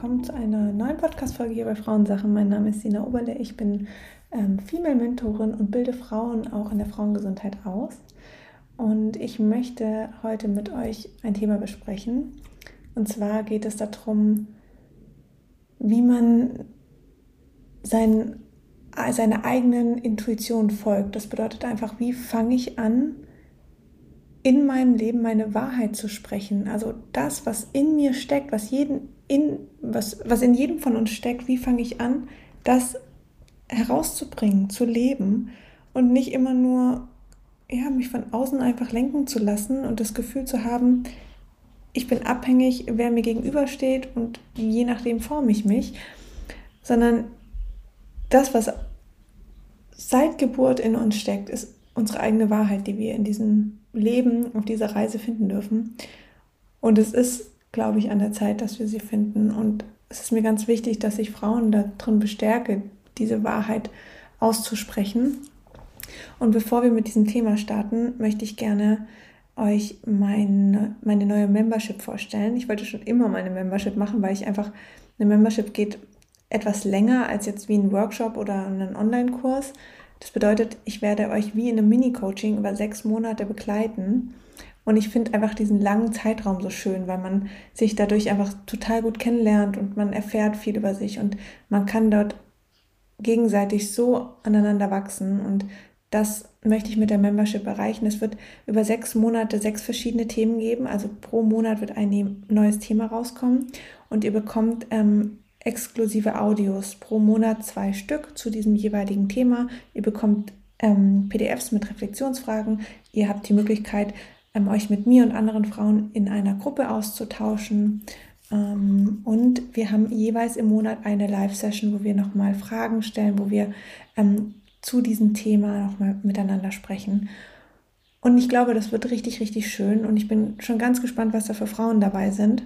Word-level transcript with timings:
Willkommen 0.00 0.22
zu 0.22 0.32
einer 0.32 0.72
neuen 0.72 0.96
Podcast-Folge 0.96 1.54
hier 1.54 1.64
bei 1.64 1.74
Frauensachen. 1.74 2.32
Mein 2.32 2.48
Name 2.48 2.68
ist 2.68 2.82
Sina 2.82 3.02
Oberle. 3.02 3.34
Ich 3.34 3.56
bin 3.56 3.88
ähm, 4.30 4.60
Female-Mentorin 4.60 5.52
und 5.54 5.72
bilde 5.72 5.92
Frauen 5.92 6.52
auch 6.52 6.70
in 6.70 6.78
der 6.78 6.86
Frauengesundheit 6.86 7.56
aus. 7.66 7.94
Und 8.76 9.16
ich 9.16 9.40
möchte 9.40 10.10
heute 10.22 10.46
mit 10.46 10.72
euch 10.72 11.08
ein 11.24 11.34
Thema 11.34 11.58
besprechen. 11.58 12.40
Und 12.94 13.08
zwar 13.08 13.42
geht 13.42 13.64
es 13.64 13.74
darum, 13.74 14.46
wie 15.80 16.02
man 16.02 16.66
sein, 17.82 18.38
seiner 19.10 19.44
eigenen 19.44 19.98
Intuition 19.98 20.70
folgt. 20.70 21.16
Das 21.16 21.26
bedeutet 21.26 21.64
einfach, 21.64 21.98
wie 21.98 22.12
fange 22.12 22.54
ich 22.54 22.78
an, 22.78 23.16
in 24.44 24.64
meinem 24.64 24.94
Leben 24.94 25.22
meine 25.22 25.54
Wahrheit 25.54 25.96
zu 25.96 26.08
sprechen. 26.08 26.68
Also 26.68 26.94
das, 27.12 27.46
was 27.46 27.66
in 27.72 27.96
mir 27.96 28.14
steckt, 28.14 28.52
was, 28.52 28.70
jeden 28.70 29.17
in, 29.28 29.58
was, 29.80 30.18
was 30.24 30.42
in 30.42 30.54
jedem 30.54 30.78
von 30.78 30.96
uns 30.96 31.10
steckt, 31.10 31.46
wie 31.48 31.58
fange 31.58 31.82
ich 31.82 32.00
an, 32.00 32.28
das 32.64 32.96
herauszubringen, 33.68 34.70
zu 34.70 34.84
leben 34.84 35.50
und 35.92 36.12
nicht 36.12 36.32
immer 36.32 36.54
nur 36.54 37.08
ja, 37.70 37.90
mich 37.90 38.08
von 38.08 38.32
außen 38.32 38.60
einfach 38.60 38.92
lenken 38.92 39.26
zu 39.26 39.38
lassen 39.38 39.84
und 39.84 40.00
das 40.00 40.14
Gefühl 40.14 40.46
zu 40.46 40.64
haben, 40.64 41.04
ich 41.92 42.06
bin 42.06 42.24
abhängig, 42.24 42.86
wer 42.88 43.10
mir 43.10 43.22
gegenübersteht 43.22 44.08
und 44.14 44.40
je 44.54 44.84
nachdem 44.84 45.20
forme 45.20 45.50
ich 45.50 45.64
mich, 45.64 45.94
sondern 46.82 47.24
das, 48.30 48.54
was 48.54 48.70
seit 49.90 50.38
Geburt 50.38 50.80
in 50.80 50.96
uns 50.96 51.16
steckt, 51.16 51.50
ist 51.50 51.74
unsere 51.94 52.20
eigene 52.20 52.50
Wahrheit, 52.50 52.86
die 52.86 52.98
wir 52.98 53.14
in 53.14 53.24
diesem 53.24 53.80
Leben, 53.92 54.54
auf 54.54 54.64
dieser 54.64 54.94
Reise 54.94 55.18
finden 55.18 55.48
dürfen. 55.48 55.96
Und 56.80 56.98
es 56.98 57.12
ist, 57.12 57.50
glaube 57.78 58.00
ich, 58.00 58.10
an 58.10 58.18
der 58.18 58.32
Zeit, 58.32 58.60
dass 58.60 58.80
wir 58.80 58.88
sie 58.88 58.98
finden. 58.98 59.52
Und 59.52 59.84
es 60.08 60.18
ist 60.18 60.32
mir 60.32 60.42
ganz 60.42 60.66
wichtig, 60.66 60.98
dass 60.98 61.20
ich 61.20 61.30
Frauen 61.30 61.70
darin 61.70 62.18
bestärke, 62.18 62.82
diese 63.18 63.44
Wahrheit 63.44 63.88
auszusprechen. 64.40 65.38
Und 66.40 66.50
bevor 66.50 66.82
wir 66.82 66.90
mit 66.90 67.06
diesem 67.06 67.28
Thema 67.28 67.56
starten, 67.56 68.14
möchte 68.18 68.44
ich 68.44 68.56
gerne 68.56 69.06
euch 69.54 69.98
meine, 70.06 70.96
meine 71.02 71.24
neue 71.24 71.46
Membership 71.46 72.02
vorstellen. 72.02 72.56
Ich 72.56 72.68
wollte 72.68 72.84
schon 72.84 73.02
immer 73.02 73.28
meine 73.28 73.50
Membership 73.50 73.94
machen, 73.96 74.22
weil 74.22 74.32
ich 74.32 74.48
einfach, 74.48 74.72
eine 75.20 75.28
Membership 75.28 75.72
geht 75.72 75.98
etwas 76.50 76.84
länger 76.84 77.28
als 77.28 77.46
jetzt 77.46 77.68
wie 77.68 77.78
ein 77.78 77.92
Workshop 77.92 78.36
oder 78.36 78.66
ein 78.66 78.96
Online-Kurs. 78.96 79.72
Das 80.18 80.32
bedeutet, 80.32 80.78
ich 80.84 81.00
werde 81.00 81.30
euch 81.30 81.54
wie 81.54 81.68
in 81.68 81.78
einem 81.78 81.88
Mini-Coaching 81.88 82.58
über 82.58 82.74
sechs 82.74 83.04
Monate 83.04 83.46
begleiten. 83.46 84.34
Und 84.88 84.96
ich 84.96 85.10
finde 85.10 85.34
einfach 85.34 85.52
diesen 85.52 85.82
langen 85.82 86.14
Zeitraum 86.14 86.62
so 86.62 86.70
schön, 86.70 87.06
weil 87.06 87.18
man 87.18 87.50
sich 87.74 87.94
dadurch 87.94 88.30
einfach 88.30 88.54
total 88.64 89.02
gut 89.02 89.18
kennenlernt 89.18 89.76
und 89.76 89.98
man 89.98 90.14
erfährt 90.14 90.56
viel 90.56 90.78
über 90.78 90.94
sich 90.94 91.18
und 91.18 91.36
man 91.68 91.84
kann 91.84 92.10
dort 92.10 92.36
gegenseitig 93.20 93.92
so 93.92 94.30
aneinander 94.44 94.90
wachsen. 94.90 95.40
Und 95.44 95.66
das 96.08 96.48
möchte 96.64 96.88
ich 96.88 96.96
mit 96.96 97.10
der 97.10 97.18
Membership 97.18 97.66
erreichen. 97.66 98.06
Es 98.06 98.22
wird 98.22 98.38
über 98.64 98.82
sechs 98.82 99.14
Monate 99.14 99.60
sechs 99.60 99.82
verschiedene 99.82 100.26
Themen 100.26 100.58
geben. 100.58 100.86
Also 100.86 101.10
pro 101.20 101.42
Monat 101.42 101.82
wird 101.82 101.94
ein 101.98 102.46
neues 102.48 102.78
Thema 102.78 103.08
rauskommen 103.08 103.66
und 104.08 104.24
ihr 104.24 104.32
bekommt 104.32 104.86
ähm, 104.88 105.40
exklusive 105.60 106.40
Audios 106.40 106.94
pro 106.94 107.18
Monat 107.18 107.62
zwei 107.62 107.92
Stück 107.92 108.38
zu 108.38 108.48
diesem 108.48 108.74
jeweiligen 108.74 109.28
Thema. 109.28 109.68
Ihr 109.92 110.00
bekommt 110.00 110.54
ähm, 110.78 111.28
PDFs 111.28 111.72
mit 111.72 111.90
Reflexionsfragen. 111.90 112.80
Ihr 113.12 113.28
habt 113.28 113.46
die 113.50 113.52
Möglichkeit, 113.52 114.14
ähm, 114.58 114.68
euch 114.68 114.90
mit 114.90 115.06
mir 115.06 115.22
und 115.22 115.32
anderen 115.32 115.64
Frauen 115.64 116.10
in 116.12 116.28
einer 116.28 116.54
Gruppe 116.54 116.90
auszutauschen. 116.90 118.02
Ähm, 118.50 119.20
und 119.24 119.62
wir 119.72 119.90
haben 119.90 120.10
jeweils 120.10 120.56
im 120.56 120.66
Monat 120.66 120.98
eine 121.04 121.26
Live-Session, 121.26 121.92
wo 121.92 122.04
wir 122.04 122.14
nochmal 122.14 122.54
Fragen 122.54 123.02
stellen, 123.02 123.38
wo 123.38 123.50
wir 123.50 123.72
ähm, 124.16 124.54
zu 124.82 125.00
diesem 125.00 125.34
Thema 125.34 125.86
nochmal 125.86 126.16
miteinander 126.22 126.72
sprechen. 126.72 127.28
Und 128.20 128.38
ich 128.38 128.48
glaube, 128.48 128.74
das 128.74 128.90
wird 128.90 129.10
richtig, 129.10 129.40
richtig 129.40 129.72
schön. 129.72 130.04
Und 130.04 130.16
ich 130.16 130.28
bin 130.28 130.54
schon 130.58 130.78
ganz 130.78 131.00
gespannt, 131.00 131.32
was 131.32 131.46
da 131.46 131.54
für 131.54 131.66
Frauen 131.66 132.00
dabei 132.00 132.30
sind. 132.30 132.62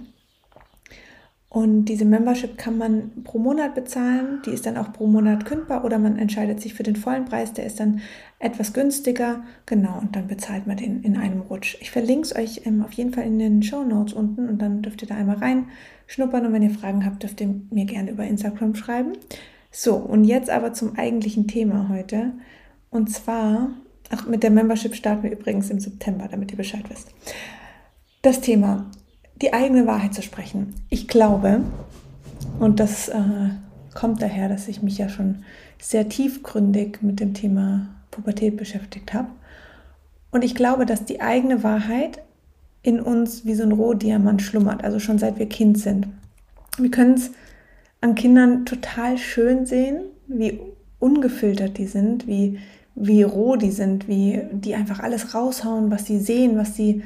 Und 1.53 1.85
diese 1.85 2.03
Membership 2.03 2.57
kann 2.57 2.79
man 2.79 3.11
pro 3.23 3.37
Monat 3.37 3.75
bezahlen. 3.75 4.41
Die 4.43 4.49
ist 4.49 4.65
dann 4.65 4.75
auch 4.75 4.91
pro 4.91 5.05
Monat 5.05 5.45
kündbar 5.45 5.85
oder 5.85 5.99
man 5.99 6.17
entscheidet 6.17 6.59
sich 6.59 6.73
für 6.73 6.81
den 6.81 6.95
vollen 6.95 7.25
Preis. 7.25 7.53
Der 7.53 7.67
ist 7.67 7.79
dann 7.79 8.01
etwas 8.39 8.73
günstiger. 8.73 9.43
Genau, 9.67 9.99
und 9.99 10.15
dann 10.15 10.25
bezahlt 10.25 10.65
man 10.65 10.77
den 10.77 11.03
in 11.03 11.15
einem 11.15 11.41
Rutsch. 11.41 11.77
Ich 11.79 11.91
verlinke 11.91 12.23
es 12.23 12.35
euch 12.35 12.65
ähm, 12.65 12.83
auf 12.83 12.93
jeden 12.93 13.13
Fall 13.13 13.25
in 13.25 13.37
den 13.37 13.61
Show 13.61 13.83
Notes 13.83 14.13
unten 14.13 14.49
und 14.49 14.63
dann 14.63 14.81
dürft 14.81 15.03
ihr 15.03 15.07
da 15.07 15.13
einmal 15.13 15.37
reinschnuppern. 15.37 16.47
Und 16.47 16.53
wenn 16.53 16.63
ihr 16.63 16.71
Fragen 16.71 17.05
habt, 17.05 17.21
dürft 17.21 17.39
ihr 17.39 17.53
mir 17.69 17.85
gerne 17.85 18.09
über 18.09 18.25
Instagram 18.25 18.73
schreiben. 18.73 19.13
So, 19.69 19.95
und 19.95 20.23
jetzt 20.23 20.49
aber 20.49 20.73
zum 20.73 20.97
eigentlichen 20.97 21.47
Thema 21.47 21.87
heute. 21.87 22.31
Und 22.89 23.11
zwar, 23.11 23.69
ach, 24.09 24.25
mit 24.25 24.41
der 24.41 24.49
Membership 24.49 24.95
starten 24.95 25.21
wir 25.21 25.31
übrigens 25.31 25.69
im 25.69 25.79
September, 25.79 26.27
damit 26.31 26.49
ihr 26.49 26.57
Bescheid 26.57 26.89
wisst. 26.89 27.13
Das 28.23 28.41
Thema 28.41 28.89
die 29.41 29.53
eigene 29.53 29.87
Wahrheit 29.87 30.13
zu 30.13 30.21
sprechen. 30.21 30.73
Ich 30.89 31.07
glaube, 31.07 31.61
und 32.59 32.79
das 32.79 33.09
äh, 33.09 33.49
kommt 33.93 34.21
daher, 34.21 34.49
dass 34.49 34.67
ich 34.67 34.81
mich 34.81 34.97
ja 34.97 35.09
schon 35.09 35.43
sehr 35.79 36.09
tiefgründig 36.09 37.01
mit 37.01 37.19
dem 37.19 37.33
Thema 37.33 37.87
Pubertät 38.11 38.57
beschäftigt 38.57 39.13
habe. 39.13 39.27
Und 40.31 40.43
ich 40.43 40.55
glaube, 40.55 40.85
dass 40.85 41.05
die 41.05 41.21
eigene 41.21 41.63
Wahrheit 41.63 42.21
in 42.81 42.99
uns 42.99 43.45
wie 43.45 43.55
so 43.55 43.63
ein 43.63 43.71
Rohdiamant 43.71 44.41
schlummert, 44.41 44.83
also 44.83 44.99
schon 44.99 45.19
seit 45.19 45.39
wir 45.39 45.47
Kind 45.47 45.77
sind. 45.77 46.07
Wir 46.77 46.91
können 46.91 47.13
es 47.13 47.31
an 48.01 48.15
Kindern 48.15 48.65
total 48.65 49.17
schön 49.17 49.65
sehen, 49.65 50.01
wie 50.27 50.59
ungefiltert 50.99 51.77
die 51.77 51.85
sind, 51.85 52.27
wie, 52.27 52.59
wie 52.95 53.23
roh 53.23 53.55
die 53.55 53.71
sind, 53.71 54.07
wie 54.07 54.41
die 54.51 54.75
einfach 54.75 54.99
alles 54.99 55.33
raushauen, 55.33 55.91
was 55.91 56.05
sie 56.05 56.19
sehen, 56.19 56.57
was 56.57 56.75
sie 56.75 57.03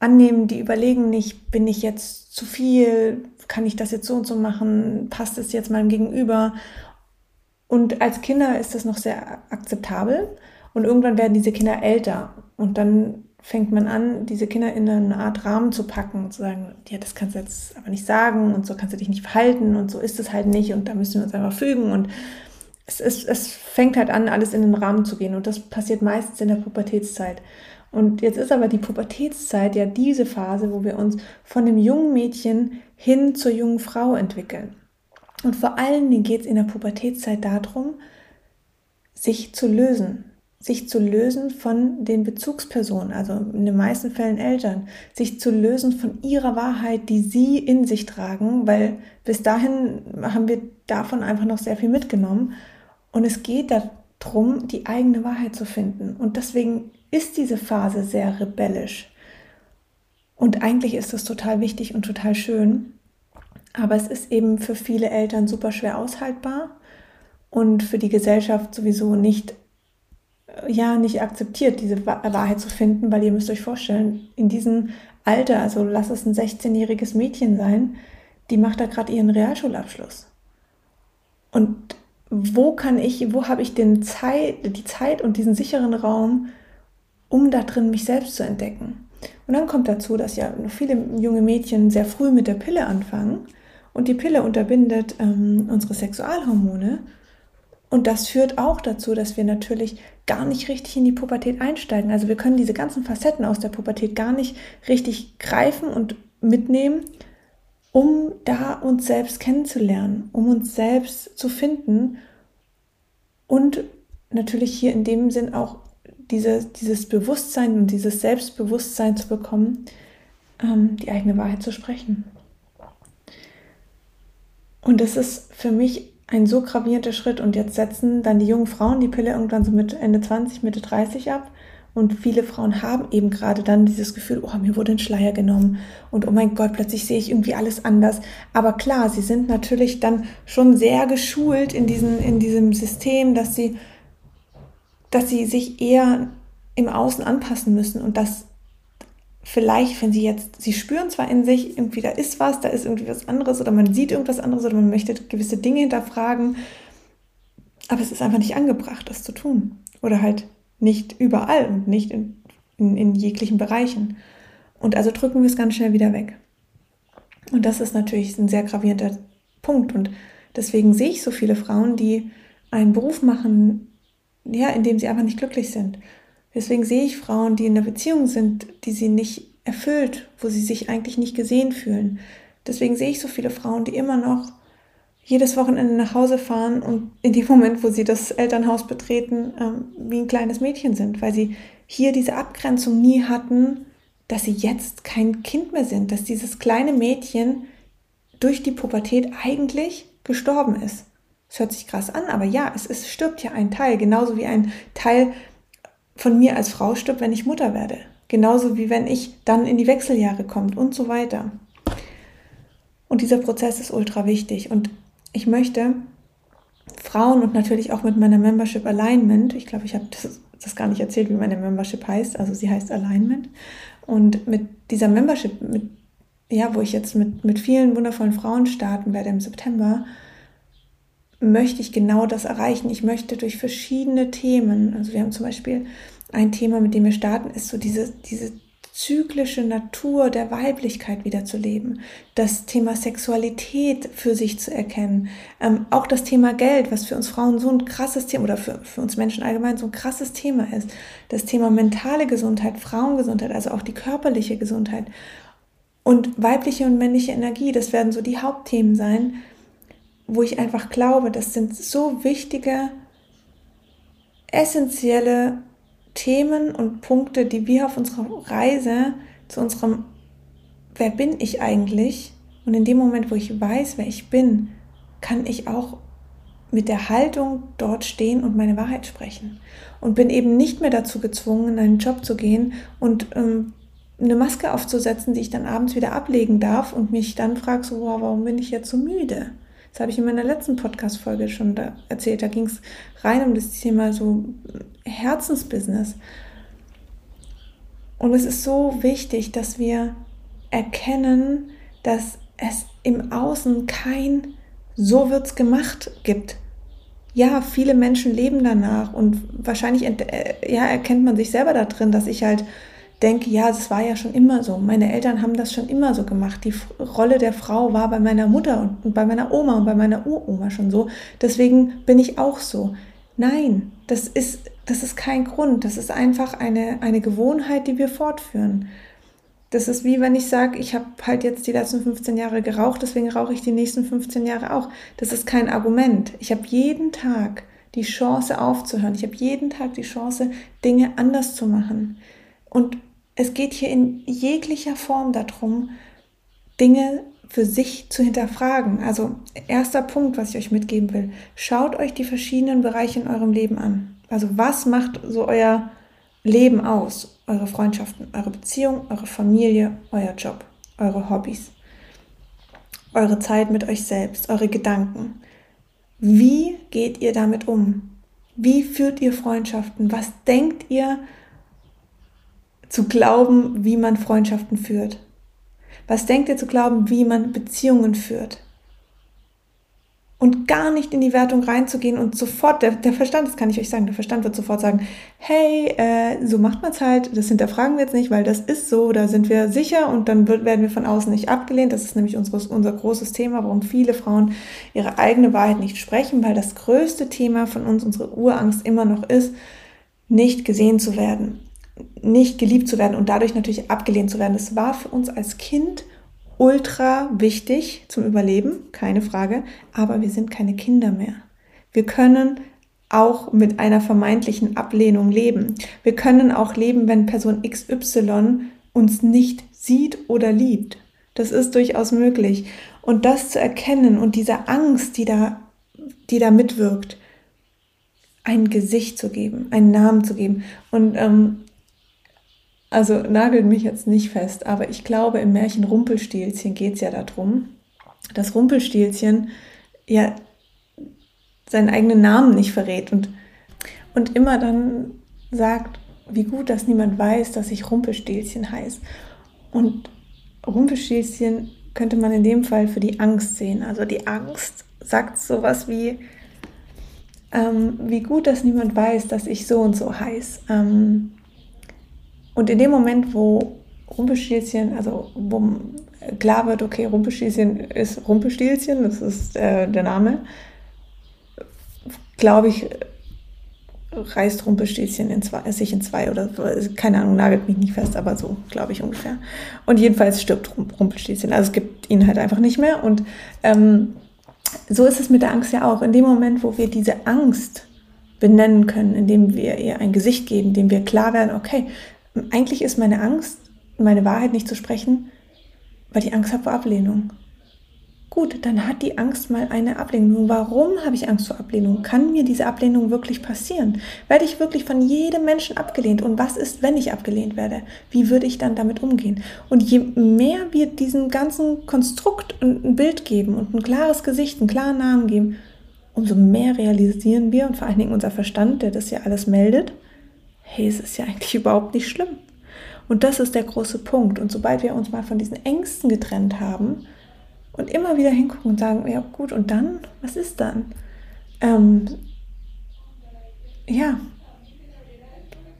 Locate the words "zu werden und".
402.88-403.28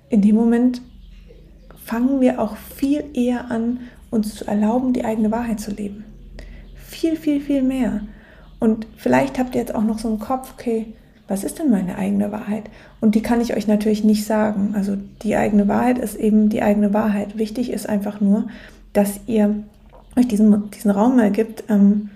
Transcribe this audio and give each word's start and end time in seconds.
in 0.08 0.22
dem 0.22 0.34
Moment 0.34 0.80
fangen 1.84 2.20
wir 2.20 2.40
auch 2.40 2.56
viel 2.56 3.04
eher 3.12 3.50
an, 3.50 3.80
uns 4.10 4.36
zu 4.36 4.46
erlauben, 4.46 4.94
die 4.94 5.04
eigene 5.04 5.30
Wahrheit 5.30 5.60
zu 5.60 5.70
leben. 5.70 6.04
Viel, 6.74 7.16
viel, 7.16 7.40
viel 7.42 7.62
mehr. 7.62 8.00
Und 8.58 8.86
vielleicht 8.96 9.38
habt 9.38 9.54
ihr 9.54 9.60
jetzt 9.60 9.74
auch 9.74 9.84
noch 9.84 9.98
so 9.98 10.08
einen 10.08 10.18
Kopf, 10.18 10.52
okay, 10.54 10.94
was 11.28 11.44
ist 11.44 11.58
denn 11.58 11.70
meine 11.70 11.96
eigene 11.96 12.32
Wahrheit? 12.32 12.64
Und 13.00 13.14
die 13.14 13.22
kann 13.22 13.40
ich 13.40 13.54
euch 13.54 13.68
natürlich 13.68 14.02
nicht 14.02 14.24
sagen. 14.24 14.72
Also 14.74 14.96
die 15.22 15.36
eigene 15.36 15.68
Wahrheit 15.68 15.98
ist 15.98 16.16
eben 16.16 16.48
die 16.48 16.62
eigene 16.62 16.94
Wahrheit. 16.94 17.38
Wichtig 17.38 17.70
ist 17.70 17.88
einfach 17.88 18.20
nur, 18.20 18.48
dass 18.94 19.20
ihr 19.26 19.62
euch 20.16 20.26
diesen, 20.26 20.70
diesen 20.70 20.90
Raum 20.90 21.16
mal 21.16 21.30
gibt, 21.30 21.64
ähm, 21.68 22.10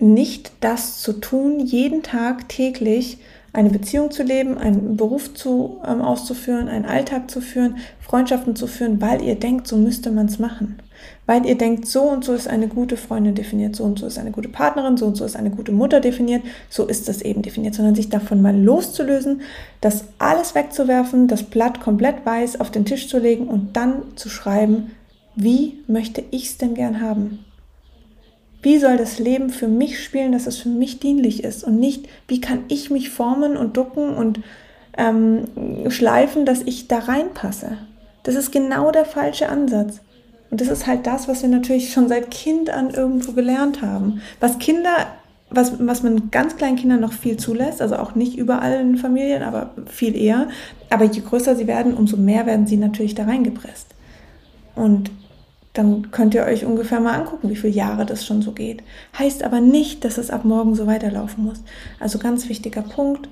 nicht 0.00 0.52
das 0.60 1.00
zu 1.00 1.14
tun, 1.14 1.60
jeden 1.60 2.02
Tag 2.02 2.48
täglich 2.48 3.18
eine 3.52 3.70
Beziehung 3.70 4.10
zu 4.10 4.22
leben, 4.22 4.58
einen 4.58 4.96
Beruf 4.96 5.34
zu, 5.34 5.78
ähm, 5.86 6.00
auszuführen, 6.00 6.68
einen 6.68 6.84
Alltag 6.86 7.30
zu 7.30 7.40
führen, 7.40 7.76
Freundschaften 8.00 8.56
zu 8.56 8.66
führen, 8.66 9.00
weil 9.00 9.22
ihr 9.22 9.34
denkt, 9.36 9.66
so 9.66 9.76
müsste 9.76 10.10
man 10.10 10.26
es 10.26 10.38
machen 10.38 10.78
weil 11.26 11.46
ihr 11.46 11.56
denkt, 11.56 11.86
so 11.86 12.02
und 12.02 12.24
so 12.24 12.32
ist 12.32 12.48
eine 12.48 12.68
gute 12.68 12.96
Freundin 12.96 13.34
definiert, 13.34 13.76
so 13.76 13.84
und 13.84 13.98
so 13.98 14.06
ist 14.06 14.18
eine 14.18 14.30
gute 14.30 14.48
Partnerin, 14.48 14.96
so 14.96 15.06
und 15.06 15.16
so 15.16 15.24
ist 15.24 15.36
eine 15.36 15.50
gute 15.50 15.72
Mutter 15.72 16.00
definiert, 16.00 16.42
so 16.68 16.86
ist 16.86 17.08
das 17.08 17.22
eben 17.22 17.42
definiert, 17.42 17.74
sondern 17.74 17.94
sich 17.94 18.08
davon 18.08 18.42
mal 18.42 18.56
loszulösen, 18.56 19.42
das 19.80 20.04
alles 20.18 20.54
wegzuwerfen, 20.54 21.28
das 21.28 21.44
Blatt 21.44 21.80
komplett 21.80 22.26
weiß 22.26 22.60
auf 22.60 22.70
den 22.70 22.84
Tisch 22.84 23.08
zu 23.08 23.18
legen 23.18 23.48
und 23.48 23.76
dann 23.76 24.02
zu 24.16 24.28
schreiben, 24.28 24.90
wie 25.36 25.78
möchte 25.86 26.22
ich 26.30 26.46
es 26.46 26.58
denn 26.58 26.74
gern 26.74 27.00
haben? 27.00 27.44
Wie 28.62 28.78
soll 28.78 28.98
das 28.98 29.18
Leben 29.18 29.50
für 29.50 29.68
mich 29.68 30.02
spielen, 30.02 30.32
dass 30.32 30.46
es 30.46 30.58
für 30.58 30.68
mich 30.68 31.00
dienlich 31.00 31.44
ist 31.44 31.64
und 31.64 31.78
nicht, 31.78 32.06
wie 32.28 32.40
kann 32.40 32.64
ich 32.68 32.90
mich 32.90 33.08
formen 33.08 33.56
und 33.56 33.76
ducken 33.76 34.14
und 34.14 34.40
ähm, 34.98 35.44
schleifen, 35.88 36.44
dass 36.44 36.60
ich 36.62 36.88
da 36.88 36.98
reinpasse? 36.98 37.78
Das 38.22 38.34
ist 38.34 38.52
genau 38.52 38.90
der 38.90 39.06
falsche 39.06 39.48
Ansatz. 39.48 40.00
Und 40.50 40.60
das 40.60 40.68
ist 40.68 40.86
halt 40.86 41.06
das, 41.06 41.28
was 41.28 41.42
wir 41.42 41.48
natürlich 41.48 41.92
schon 41.92 42.08
seit 42.08 42.30
Kind 42.30 42.70
an 42.70 42.90
irgendwo 42.90 43.32
gelernt 43.32 43.82
haben. 43.82 44.20
Was 44.40 44.58
Kinder, 44.58 45.06
was, 45.48 45.74
was 45.78 46.02
man 46.02 46.30
ganz 46.30 46.56
kleinen 46.56 46.76
Kindern 46.76 47.00
noch 47.00 47.12
viel 47.12 47.36
zulässt, 47.36 47.80
also 47.80 47.96
auch 47.96 48.14
nicht 48.14 48.36
überall 48.36 48.80
in 48.80 48.96
Familien, 48.96 49.42
aber 49.42 49.70
viel 49.86 50.16
eher. 50.16 50.48
Aber 50.90 51.04
je 51.04 51.20
größer 51.20 51.54
sie 51.54 51.66
werden, 51.66 51.94
umso 51.94 52.16
mehr 52.16 52.46
werden 52.46 52.66
sie 52.66 52.76
natürlich 52.76 53.14
da 53.14 53.24
reingepresst. 53.24 53.86
Und 54.74 55.10
dann 55.72 56.10
könnt 56.10 56.34
ihr 56.34 56.44
euch 56.44 56.64
ungefähr 56.64 56.98
mal 56.98 57.14
angucken, 57.14 57.48
wie 57.48 57.56
viele 57.56 57.72
Jahre 57.72 58.04
das 58.04 58.26
schon 58.26 58.42
so 58.42 58.52
geht. 58.52 58.82
Heißt 59.16 59.44
aber 59.44 59.60
nicht, 59.60 60.04
dass 60.04 60.18
es 60.18 60.30
ab 60.30 60.44
morgen 60.44 60.74
so 60.74 60.88
weiterlaufen 60.88 61.44
muss. 61.44 61.62
Also 62.00 62.18
ganz 62.18 62.48
wichtiger 62.48 62.82
Punkt, 62.82 63.28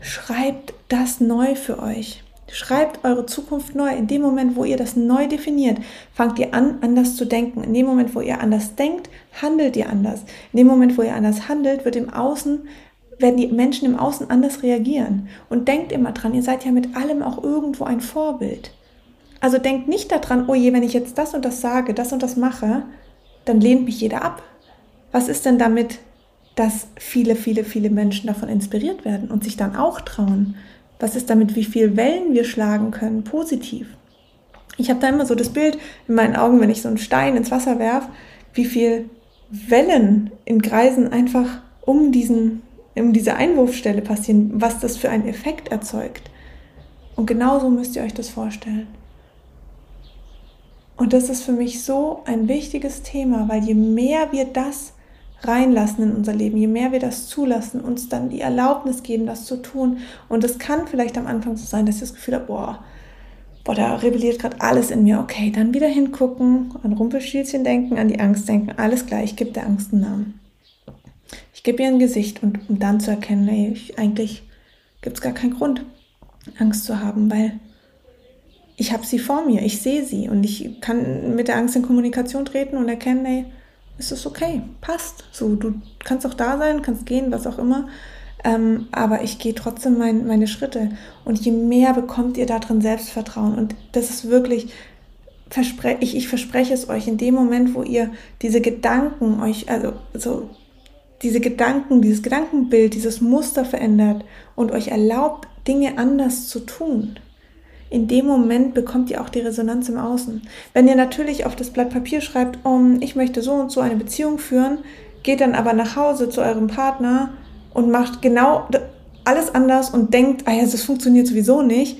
schreibt 0.00 0.72
das 0.88 1.20
neu 1.20 1.54
für 1.54 1.82
euch. 1.82 2.22
Schreibt 2.50 3.04
eure 3.04 3.26
Zukunft 3.26 3.74
neu. 3.74 3.90
In 3.94 4.06
dem 4.06 4.22
Moment, 4.22 4.56
wo 4.56 4.64
ihr 4.64 4.76
das 4.76 4.94
neu 4.94 5.26
definiert, 5.26 5.78
fangt 6.12 6.38
ihr 6.38 6.54
an, 6.54 6.78
anders 6.80 7.16
zu 7.16 7.24
denken. 7.24 7.64
In 7.64 7.74
dem 7.74 7.86
Moment, 7.86 8.14
wo 8.14 8.20
ihr 8.20 8.40
anders 8.40 8.76
denkt, 8.76 9.10
handelt 9.40 9.76
ihr 9.76 9.88
anders. 9.88 10.22
In 10.52 10.58
dem 10.58 10.66
Moment, 10.66 10.96
wo 10.96 11.02
ihr 11.02 11.14
anders 11.14 11.48
handelt, 11.48 11.84
wird 11.84 11.96
im 11.96 12.08
Außen, 12.08 12.68
werden 13.18 13.36
die 13.36 13.48
Menschen 13.48 13.86
im 13.86 13.98
Außen 13.98 14.30
anders 14.30 14.62
reagieren. 14.62 15.28
Und 15.48 15.66
denkt 15.68 15.90
immer 15.90 16.12
dran, 16.12 16.34
ihr 16.34 16.42
seid 16.42 16.64
ja 16.64 16.70
mit 16.70 16.96
allem 16.96 17.22
auch 17.22 17.42
irgendwo 17.42 17.84
ein 17.84 18.00
Vorbild. 18.00 18.70
Also 19.40 19.58
denkt 19.58 19.88
nicht 19.88 20.12
daran, 20.12 20.48
oh 20.48 20.54
je, 20.54 20.72
wenn 20.72 20.82
ich 20.82 20.92
jetzt 20.92 21.18
das 21.18 21.34
und 21.34 21.44
das 21.44 21.60
sage, 21.60 21.94
das 21.94 22.12
und 22.12 22.22
das 22.22 22.36
mache, 22.36 22.84
dann 23.44 23.60
lehnt 23.60 23.84
mich 23.84 24.00
jeder 24.00 24.22
ab. 24.22 24.42
Was 25.12 25.28
ist 25.28 25.46
denn 25.46 25.58
damit, 25.58 25.98
dass 26.54 26.88
viele, 26.96 27.36
viele, 27.36 27.64
viele 27.64 27.90
Menschen 27.90 28.28
davon 28.28 28.48
inspiriert 28.48 29.04
werden 29.04 29.30
und 29.30 29.44
sich 29.44 29.56
dann 29.56 29.76
auch 29.76 30.00
trauen? 30.00 30.56
Was 30.98 31.16
ist 31.16 31.28
damit, 31.30 31.54
wie 31.56 31.64
viel 31.64 31.96
Wellen 31.96 32.32
wir 32.32 32.44
schlagen 32.44 32.90
können, 32.90 33.24
positiv? 33.24 33.88
Ich 34.78 34.90
habe 34.90 35.00
da 35.00 35.08
immer 35.08 35.26
so 35.26 35.34
das 35.34 35.50
Bild 35.50 35.78
in 36.08 36.14
meinen 36.14 36.36
Augen, 36.36 36.60
wenn 36.60 36.70
ich 36.70 36.82
so 36.82 36.88
einen 36.88 36.98
Stein 36.98 37.36
ins 37.36 37.50
Wasser 37.50 37.78
werfe, 37.78 38.08
wie 38.54 38.64
viel 38.64 39.08
Wellen 39.50 40.30
in 40.44 40.62
Kreisen 40.62 41.12
einfach 41.12 41.62
um, 41.82 42.12
diesen, 42.12 42.62
um 42.94 43.12
diese 43.12 43.36
Einwurfstelle 43.36 44.02
passieren, 44.02 44.52
was 44.54 44.80
das 44.80 44.96
für 44.96 45.10
einen 45.10 45.28
Effekt 45.28 45.68
erzeugt. 45.68 46.30
Und 47.14 47.26
genauso 47.26 47.70
müsst 47.70 47.96
ihr 47.96 48.02
euch 48.02 48.14
das 48.14 48.28
vorstellen. 48.28 48.88
Und 50.96 51.12
das 51.12 51.28
ist 51.28 51.42
für 51.42 51.52
mich 51.52 51.82
so 51.82 52.22
ein 52.24 52.48
wichtiges 52.48 53.02
Thema, 53.02 53.48
weil 53.48 53.62
je 53.62 53.74
mehr 53.74 54.32
wir 54.32 54.46
das 54.46 54.94
reinlassen 55.42 56.04
in 56.04 56.16
unser 56.16 56.34
Leben, 56.34 56.56
je 56.56 56.66
mehr 56.66 56.92
wir 56.92 57.00
das 57.00 57.28
zulassen, 57.28 57.80
uns 57.80 58.08
dann 58.08 58.30
die 58.30 58.40
Erlaubnis 58.40 59.02
geben, 59.02 59.26
das 59.26 59.44
zu 59.44 59.56
tun. 59.56 59.98
Und 60.28 60.44
es 60.44 60.58
kann 60.58 60.86
vielleicht 60.86 61.18
am 61.18 61.26
Anfang 61.26 61.56
so 61.56 61.66
sein, 61.66 61.86
dass 61.86 61.96
ich 61.96 62.00
das 62.02 62.14
Gefühl 62.14 62.34
habe, 62.34 62.46
boah, 62.46 62.84
boah, 63.64 63.74
da 63.74 63.96
rebelliert 63.96 64.38
gerade 64.38 64.60
alles 64.60 64.90
in 64.90 65.02
mir. 65.02 65.20
Okay, 65.20 65.52
dann 65.54 65.74
wieder 65.74 65.88
hingucken, 65.88 66.74
an 66.82 66.92
Rumpelstilzchen 66.92 67.64
denken, 67.64 67.98
an 67.98 68.08
die 68.08 68.20
Angst 68.20 68.48
denken. 68.48 68.72
Alles 68.76 69.06
gleich, 69.06 69.30
ich 69.30 69.36
gebe 69.36 69.52
der 69.52 69.66
Angst 69.66 69.92
einen 69.92 70.02
Namen. 70.02 70.40
Ich 71.52 71.62
gebe 71.62 71.82
ihr 71.82 71.88
ein 71.88 71.98
Gesicht 71.98 72.42
und 72.42 72.68
um 72.68 72.78
dann 72.78 73.00
zu 73.00 73.10
erkennen, 73.10 73.48
ey, 73.48 73.72
ich, 73.72 73.98
eigentlich 73.98 74.44
gibt 75.02 75.16
es 75.16 75.22
gar 75.22 75.32
keinen 75.32 75.54
Grund, 75.54 75.84
Angst 76.58 76.84
zu 76.84 77.00
haben, 77.00 77.30
weil 77.30 77.58
ich 78.76 78.92
habe 78.92 79.04
sie 79.04 79.18
vor 79.18 79.44
mir, 79.44 79.62
ich 79.62 79.80
sehe 79.80 80.04
sie 80.04 80.28
und 80.28 80.44
ich 80.44 80.80
kann 80.80 81.34
mit 81.34 81.48
der 81.48 81.56
Angst 81.56 81.74
in 81.76 81.82
Kommunikation 81.82 82.44
treten 82.44 82.76
und 82.76 82.88
erkennen, 82.88 83.24
ey, 83.24 83.46
es 83.98 84.12
ist 84.12 84.26
okay, 84.26 84.62
passt. 84.80 85.24
So, 85.32 85.54
du 85.54 85.74
kannst 86.04 86.26
auch 86.26 86.34
da 86.34 86.58
sein, 86.58 86.82
kannst 86.82 87.06
gehen, 87.06 87.32
was 87.32 87.46
auch 87.46 87.58
immer. 87.58 87.88
Ähm, 88.44 88.88
aber 88.92 89.22
ich 89.22 89.38
gehe 89.38 89.54
trotzdem 89.54 89.98
mein, 89.98 90.26
meine 90.26 90.46
Schritte. 90.46 90.90
Und 91.24 91.38
je 91.44 91.52
mehr 91.52 91.94
bekommt 91.94 92.36
ihr 92.36 92.46
da 92.46 92.58
drin 92.58 92.80
Selbstvertrauen. 92.80 93.56
Und 93.56 93.74
das 93.92 94.10
ist 94.10 94.28
wirklich, 94.28 94.72
verspreche 95.48 95.98
ich, 96.00 96.16
ich 96.16 96.28
verspreche 96.28 96.74
es 96.74 96.88
euch, 96.88 97.08
in 97.08 97.16
dem 97.16 97.34
Moment, 97.34 97.74
wo 97.74 97.82
ihr 97.82 98.10
diese 98.42 98.60
Gedanken 98.60 99.40
euch, 99.40 99.70
also 99.70 99.94
so 100.14 100.50
diese 101.22 101.40
Gedanken, 101.40 102.02
dieses 102.02 102.22
Gedankenbild, 102.22 102.94
dieses 102.94 103.20
Muster 103.20 103.64
verändert 103.64 104.24
und 104.54 104.70
euch 104.70 104.88
erlaubt, 104.88 105.48
Dinge 105.66 105.98
anders 105.98 106.48
zu 106.48 106.60
tun, 106.60 107.18
in 107.88 108.08
dem 108.08 108.26
Moment 108.26 108.74
bekommt 108.74 109.10
ihr 109.10 109.20
auch 109.20 109.28
die 109.28 109.40
Resonanz 109.40 109.88
im 109.88 109.98
Außen. 109.98 110.42
Wenn 110.72 110.88
ihr 110.88 110.96
natürlich 110.96 111.46
auf 111.46 111.54
das 111.54 111.70
Blatt 111.70 111.90
Papier 111.90 112.20
schreibt, 112.20 112.64
um, 112.64 113.00
ich 113.00 113.16
möchte 113.16 113.42
so 113.42 113.52
und 113.52 113.70
so 113.70 113.80
eine 113.80 113.96
Beziehung 113.96 114.38
führen, 114.38 114.78
geht 115.22 115.40
dann 115.40 115.54
aber 115.54 115.72
nach 115.72 115.96
Hause 115.96 116.28
zu 116.28 116.40
eurem 116.40 116.66
Partner 116.66 117.30
und 117.72 117.90
macht 117.90 118.22
genau 118.22 118.68
alles 119.24 119.54
anders 119.54 119.90
und 119.90 120.14
denkt, 120.14 120.44
ah 120.46 120.52
ja, 120.52 120.62
das 120.62 120.82
funktioniert 120.82 121.26
sowieso 121.26 121.62
nicht, 121.62 121.98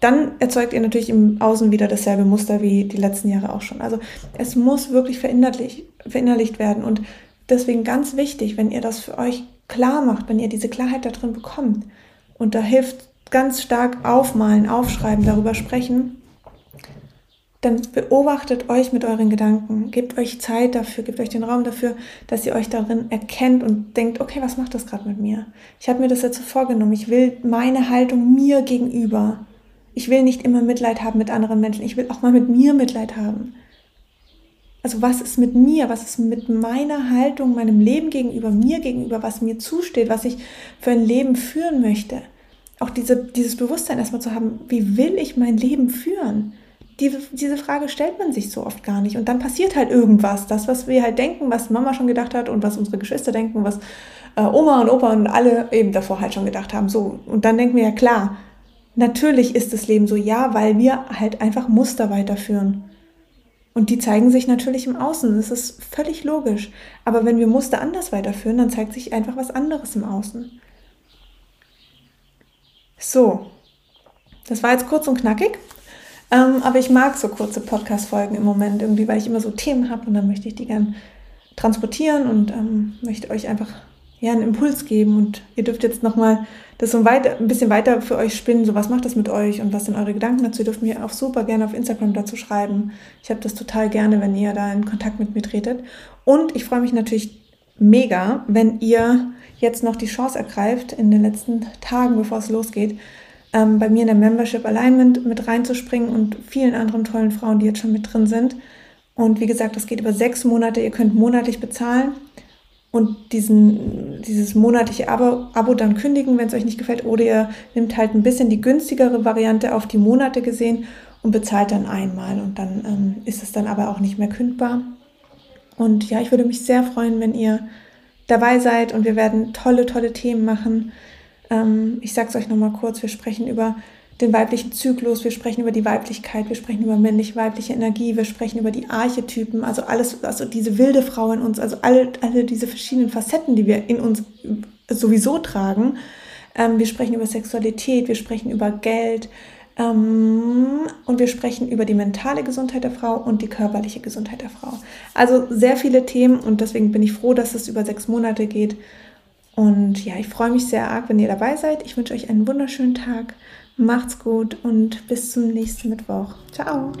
dann 0.00 0.32
erzeugt 0.38 0.72
ihr 0.72 0.80
natürlich 0.80 1.08
im 1.08 1.40
Außen 1.40 1.72
wieder 1.72 1.88
dasselbe 1.88 2.24
Muster 2.24 2.60
wie 2.60 2.84
die 2.84 2.96
letzten 2.96 3.28
Jahre 3.28 3.52
auch 3.52 3.62
schon. 3.62 3.80
Also 3.80 4.00
es 4.36 4.54
muss 4.54 4.90
wirklich 4.90 5.18
verinnerlicht, 5.18 5.84
verinnerlicht 6.06 6.58
werden 6.58 6.84
und 6.84 7.00
deswegen 7.48 7.84
ganz 7.84 8.16
wichtig, 8.16 8.56
wenn 8.56 8.70
ihr 8.70 8.80
das 8.80 9.00
für 9.00 9.16
euch 9.18 9.44
klar 9.68 10.02
macht, 10.02 10.28
wenn 10.28 10.38
ihr 10.38 10.48
diese 10.48 10.68
Klarheit 10.68 11.04
da 11.04 11.10
drin 11.10 11.32
bekommt 11.32 11.86
und 12.34 12.54
da 12.54 12.60
hilft 12.60 13.08
ganz 13.34 13.60
stark 13.60 14.04
aufmalen, 14.04 14.68
aufschreiben, 14.68 15.26
darüber 15.26 15.54
sprechen, 15.54 16.22
dann 17.62 17.82
beobachtet 17.92 18.68
euch 18.68 18.92
mit 18.92 19.04
euren 19.04 19.28
Gedanken, 19.28 19.90
gebt 19.90 20.16
euch 20.16 20.40
Zeit 20.40 20.76
dafür, 20.76 21.02
gebt 21.02 21.18
euch 21.18 21.30
den 21.30 21.42
Raum 21.42 21.64
dafür, 21.64 21.96
dass 22.28 22.46
ihr 22.46 22.54
euch 22.54 22.68
darin 22.68 23.10
erkennt 23.10 23.64
und 23.64 23.96
denkt, 23.96 24.20
okay, 24.20 24.40
was 24.40 24.56
macht 24.56 24.72
das 24.72 24.86
gerade 24.86 25.08
mit 25.08 25.18
mir? 25.18 25.46
Ich 25.80 25.88
habe 25.88 25.98
mir 25.98 26.06
das 26.06 26.22
jetzt 26.22 26.36
so 26.36 26.44
vorgenommen, 26.44 26.92
ich 26.92 27.08
will 27.08 27.36
meine 27.42 27.90
Haltung 27.90 28.36
mir 28.36 28.62
gegenüber. 28.62 29.44
Ich 29.94 30.08
will 30.08 30.22
nicht 30.22 30.44
immer 30.44 30.62
Mitleid 30.62 31.02
haben 31.02 31.18
mit 31.18 31.32
anderen 31.32 31.58
Menschen, 31.58 31.84
ich 31.84 31.96
will 31.96 32.06
auch 32.10 32.22
mal 32.22 32.30
mit 32.30 32.48
mir 32.48 32.72
Mitleid 32.72 33.16
haben. 33.16 33.54
Also 34.84 35.02
was 35.02 35.20
ist 35.20 35.38
mit 35.38 35.56
mir, 35.56 35.88
was 35.88 36.04
ist 36.04 36.20
mit 36.20 36.48
meiner 36.48 37.10
Haltung, 37.10 37.56
meinem 37.56 37.80
Leben 37.80 38.10
gegenüber, 38.10 38.52
mir 38.52 38.78
gegenüber, 38.78 39.24
was 39.24 39.42
mir 39.42 39.58
zusteht, 39.58 40.08
was 40.08 40.24
ich 40.24 40.36
für 40.80 40.92
ein 40.92 41.04
Leben 41.04 41.34
führen 41.34 41.80
möchte? 41.80 42.22
Auch 42.84 42.90
diese, 42.90 43.16
dieses 43.16 43.56
Bewusstsein 43.56 43.98
erstmal 43.98 44.20
zu 44.20 44.34
haben, 44.34 44.60
wie 44.68 44.96
will 44.96 45.14
ich 45.16 45.36
mein 45.36 45.56
Leben 45.56 45.88
führen? 45.88 46.52
Diese, 47.00 47.18
diese 47.32 47.56
Frage 47.56 47.88
stellt 47.88 48.18
man 48.18 48.32
sich 48.32 48.50
so 48.50 48.64
oft 48.64 48.84
gar 48.84 49.00
nicht. 49.00 49.16
Und 49.16 49.28
dann 49.28 49.38
passiert 49.38 49.74
halt 49.74 49.90
irgendwas. 49.90 50.46
Das, 50.46 50.68
was 50.68 50.86
wir 50.86 51.02
halt 51.02 51.18
denken, 51.18 51.50
was 51.50 51.70
Mama 51.70 51.94
schon 51.94 52.06
gedacht 52.06 52.34
hat 52.34 52.48
und 52.48 52.62
was 52.62 52.76
unsere 52.76 52.98
Geschwister 52.98 53.32
denken, 53.32 53.64
was 53.64 53.78
äh, 54.36 54.42
Oma 54.42 54.82
und 54.82 54.90
Opa 54.90 55.12
und 55.12 55.26
alle 55.26 55.68
eben 55.72 55.92
davor 55.92 56.20
halt 56.20 56.34
schon 56.34 56.44
gedacht 56.44 56.74
haben. 56.74 56.88
So. 56.88 57.18
Und 57.26 57.44
dann 57.44 57.56
denken 57.56 57.76
wir 57.76 57.84
ja 57.84 57.90
klar, 57.90 58.36
natürlich 58.94 59.54
ist 59.54 59.72
das 59.72 59.88
Leben 59.88 60.06
so, 60.06 60.14
ja, 60.14 60.54
weil 60.54 60.78
wir 60.78 61.06
halt 61.08 61.40
einfach 61.40 61.68
Muster 61.68 62.10
weiterführen. 62.10 62.84
Und 63.72 63.90
die 63.90 63.98
zeigen 63.98 64.30
sich 64.30 64.46
natürlich 64.46 64.86
im 64.86 64.94
Außen. 64.94 65.36
Das 65.36 65.50
ist 65.50 65.82
völlig 65.82 66.22
logisch. 66.22 66.70
Aber 67.04 67.24
wenn 67.24 67.38
wir 67.38 67.48
Muster 67.48 67.80
anders 67.80 68.12
weiterführen, 68.12 68.58
dann 68.58 68.70
zeigt 68.70 68.92
sich 68.92 69.12
einfach 69.12 69.36
was 69.36 69.50
anderes 69.50 69.96
im 69.96 70.04
Außen. 70.04 70.60
So, 73.06 73.46
das 74.48 74.62
war 74.62 74.72
jetzt 74.72 74.88
kurz 74.88 75.06
und 75.08 75.20
knackig. 75.20 75.58
Ähm, 76.30 76.62
aber 76.62 76.78
ich 76.78 76.88
mag 76.88 77.16
so 77.18 77.28
kurze 77.28 77.60
Podcast-Folgen 77.60 78.34
im 78.34 78.44
Moment 78.44 78.80
irgendwie, 78.80 79.06
weil 79.06 79.18
ich 79.18 79.26
immer 79.26 79.40
so 79.40 79.50
Themen 79.50 79.90
habe 79.90 80.06
und 80.06 80.14
dann 80.14 80.26
möchte 80.26 80.48
ich 80.48 80.54
die 80.54 80.64
gern 80.64 80.94
transportieren 81.54 82.28
und 82.28 82.50
ähm, 82.50 82.94
möchte 83.02 83.28
euch 83.28 83.46
einfach 83.46 83.68
ja, 84.20 84.32
einen 84.32 84.42
Impuls 84.42 84.86
geben. 84.86 85.18
Und 85.18 85.42
ihr 85.54 85.64
dürft 85.64 85.82
jetzt 85.82 86.02
nochmal 86.02 86.46
das 86.78 86.92
so 86.92 87.04
weit, 87.04 87.26
ein 87.26 87.46
bisschen 87.46 87.68
weiter 87.68 88.00
für 88.00 88.16
euch 88.16 88.34
spinnen. 88.34 88.64
So, 88.64 88.74
was 88.74 88.88
macht 88.88 89.04
das 89.04 89.16
mit 89.16 89.28
euch 89.28 89.60
und 89.60 89.74
was 89.74 89.84
sind 89.84 89.96
eure 89.96 90.14
Gedanken 90.14 90.42
dazu? 90.42 90.62
Ihr 90.62 90.64
dürft 90.64 90.80
mir 90.80 91.04
auch 91.04 91.10
super 91.10 91.44
gerne 91.44 91.66
auf 91.66 91.74
Instagram 91.74 92.14
dazu 92.14 92.36
schreiben. 92.36 92.92
Ich 93.22 93.28
habe 93.28 93.40
das 93.40 93.54
total 93.54 93.90
gerne, 93.90 94.18
wenn 94.22 94.34
ihr 94.34 94.54
da 94.54 94.72
in 94.72 94.86
Kontakt 94.86 95.20
mit 95.20 95.34
mir 95.34 95.42
tretet. 95.42 95.84
Und 96.24 96.56
ich 96.56 96.64
freue 96.64 96.80
mich 96.80 96.94
natürlich 96.94 97.38
mega, 97.78 98.44
wenn 98.48 98.80
ihr 98.80 99.33
jetzt 99.64 99.82
noch 99.82 99.96
die 99.96 100.06
Chance 100.06 100.38
ergreift, 100.38 100.92
in 100.92 101.10
den 101.10 101.22
letzten 101.22 101.66
Tagen, 101.80 102.16
bevor 102.16 102.38
es 102.38 102.50
losgeht, 102.50 102.98
ähm, 103.52 103.78
bei 103.78 103.88
mir 103.88 104.02
in 104.02 104.06
der 104.06 104.16
Membership 104.16 104.64
Alignment 104.64 105.26
mit 105.26 105.46
reinzuspringen 105.46 106.08
und 106.08 106.36
vielen 106.46 106.74
anderen 106.74 107.04
tollen 107.04 107.32
Frauen, 107.32 107.58
die 107.58 107.66
jetzt 107.66 107.80
schon 107.80 107.92
mit 107.92 108.12
drin 108.12 108.26
sind. 108.26 108.56
Und 109.14 109.40
wie 109.40 109.46
gesagt, 109.46 109.76
das 109.76 109.86
geht 109.86 110.00
über 110.00 110.12
sechs 110.12 110.44
Monate. 110.44 110.80
Ihr 110.80 110.90
könnt 110.90 111.14
monatlich 111.14 111.60
bezahlen 111.60 112.12
und 112.90 113.32
diesen, 113.32 114.22
dieses 114.22 114.54
monatliche 114.54 115.08
Abo, 115.08 115.46
Abo 115.54 115.74
dann 115.74 115.94
kündigen, 115.94 116.36
wenn 116.38 116.48
es 116.48 116.54
euch 116.54 116.64
nicht 116.64 116.78
gefällt. 116.78 117.04
Oder 117.04 117.24
ihr 117.24 117.50
nehmt 117.74 117.96
halt 117.96 118.14
ein 118.14 118.22
bisschen 118.22 118.50
die 118.50 118.60
günstigere 118.60 119.24
Variante 119.24 119.74
auf 119.74 119.86
die 119.86 119.98
Monate 119.98 120.42
gesehen 120.42 120.86
und 121.22 121.30
bezahlt 121.30 121.70
dann 121.70 121.86
einmal. 121.86 122.40
Und 122.40 122.58
dann 122.58 122.84
ähm, 122.86 123.14
ist 123.24 123.42
es 123.42 123.52
dann 123.52 123.66
aber 123.66 123.88
auch 123.88 124.00
nicht 124.00 124.18
mehr 124.18 124.28
kündbar. 124.28 124.82
Und 125.76 126.08
ja, 126.10 126.20
ich 126.20 126.30
würde 126.30 126.44
mich 126.44 126.64
sehr 126.64 126.82
freuen, 126.82 127.20
wenn 127.20 127.34
ihr 127.34 127.60
dabei 128.26 128.58
seid 128.58 128.92
und 128.92 129.04
wir 129.04 129.16
werden 129.16 129.52
tolle, 129.52 129.86
tolle 129.86 130.12
Themen 130.12 130.44
machen. 130.44 130.92
Ähm, 131.50 131.98
ich 132.00 132.12
sage 132.14 132.28
es 132.28 132.36
euch 132.36 132.48
nochmal 132.48 132.72
kurz, 132.72 133.02
wir 133.02 133.08
sprechen 133.08 133.46
über 133.46 133.76
den 134.20 134.32
weiblichen 134.32 134.72
Zyklus, 134.72 135.24
wir 135.24 135.32
sprechen 135.32 135.62
über 135.62 135.72
die 135.72 135.84
Weiblichkeit, 135.84 136.48
wir 136.48 136.56
sprechen 136.56 136.84
über 136.84 136.96
männlich-weibliche 136.96 137.72
Energie, 137.72 138.16
wir 138.16 138.24
sprechen 138.24 138.60
über 138.60 138.70
die 138.70 138.88
Archetypen, 138.88 139.64
also 139.64 139.82
alles, 139.82 140.22
also 140.22 140.44
diese 140.44 140.78
wilde 140.78 141.02
Frau 141.02 141.32
in 141.32 141.40
uns, 141.42 141.58
also 141.58 141.78
alle, 141.82 142.12
alle 142.20 142.44
diese 142.44 142.68
verschiedenen 142.68 143.10
Facetten, 143.10 143.56
die 143.56 143.66
wir 143.66 143.88
in 143.88 144.00
uns 144.00 144.22
sowieso 144.88 145.38
tragen. 145.38 145.98
Ähm, 146.54 146.78
wir 146.78 146.86
sprechen 146.86 147.14
über 147.14 147.26
Sexualität, 147.26 148.06
wir 148.06 148.14
sprechen 148.14 148.52
über 148.52 148.70
Geld, 148.70 149.28
ähm, 149.76 150.53
und 151.06 151.18
wir 151.18 151.26
sprechen 151.26 151.68
über 151.68 151.84
die 151.84 151.94
mentale 151.94 152.42
Gesundheit 152.42 152.84
der 152.84 152.90
Frau 152.90 153.16
und 153.16 153.42
die 153.42 153.48
körperliche 153.48 154.00
Gesundheit 154.00 154.42
der 154.42 154.50
Frau. 154.50 154.78
Also 155.14 155.46
sehr 155.50 155.76
viele 155.76 156.06
Themen 156.06 156.40
und 156.40 156.60
deswegen 156.60 156.92
bin 156.92 157.02
ich 157.02 157.12
froh, 157.12 157.34
dass 157.34 157.54
es 157.54 157.68
über 157.68 157.84
sechs 157.84 158.08
Monate 158.08 158.46
geht. 158.46 158.76
Und 159.56 160.04
ja, 160.04 160.14
ich 160.18 160.28
freue 160.28 160.50
mich 160.50 160.66
sehr 160.66 160.90
arg, 160.90 161.08
wenn 161.08 161.18
ihr 161.18 161.28
dabei 161.28 161.56
seid. 161.56 161.84
Ich 161.84 161.96
wünsche 161.96 162.14
euch 162.14 162.28
einen 162.28 162.46
wunderschönen 162.46 162.94
Tag. 162.94 163.34
Macht's 163.76 164.18
gut 164.18 164.56
und 164.62 165.06
bis 165.08 165.32
zum 165.32 165.48
nächsten 165.48 165.90
Mittwoch. 165.90 166.34
Ciao. 166.52 166.92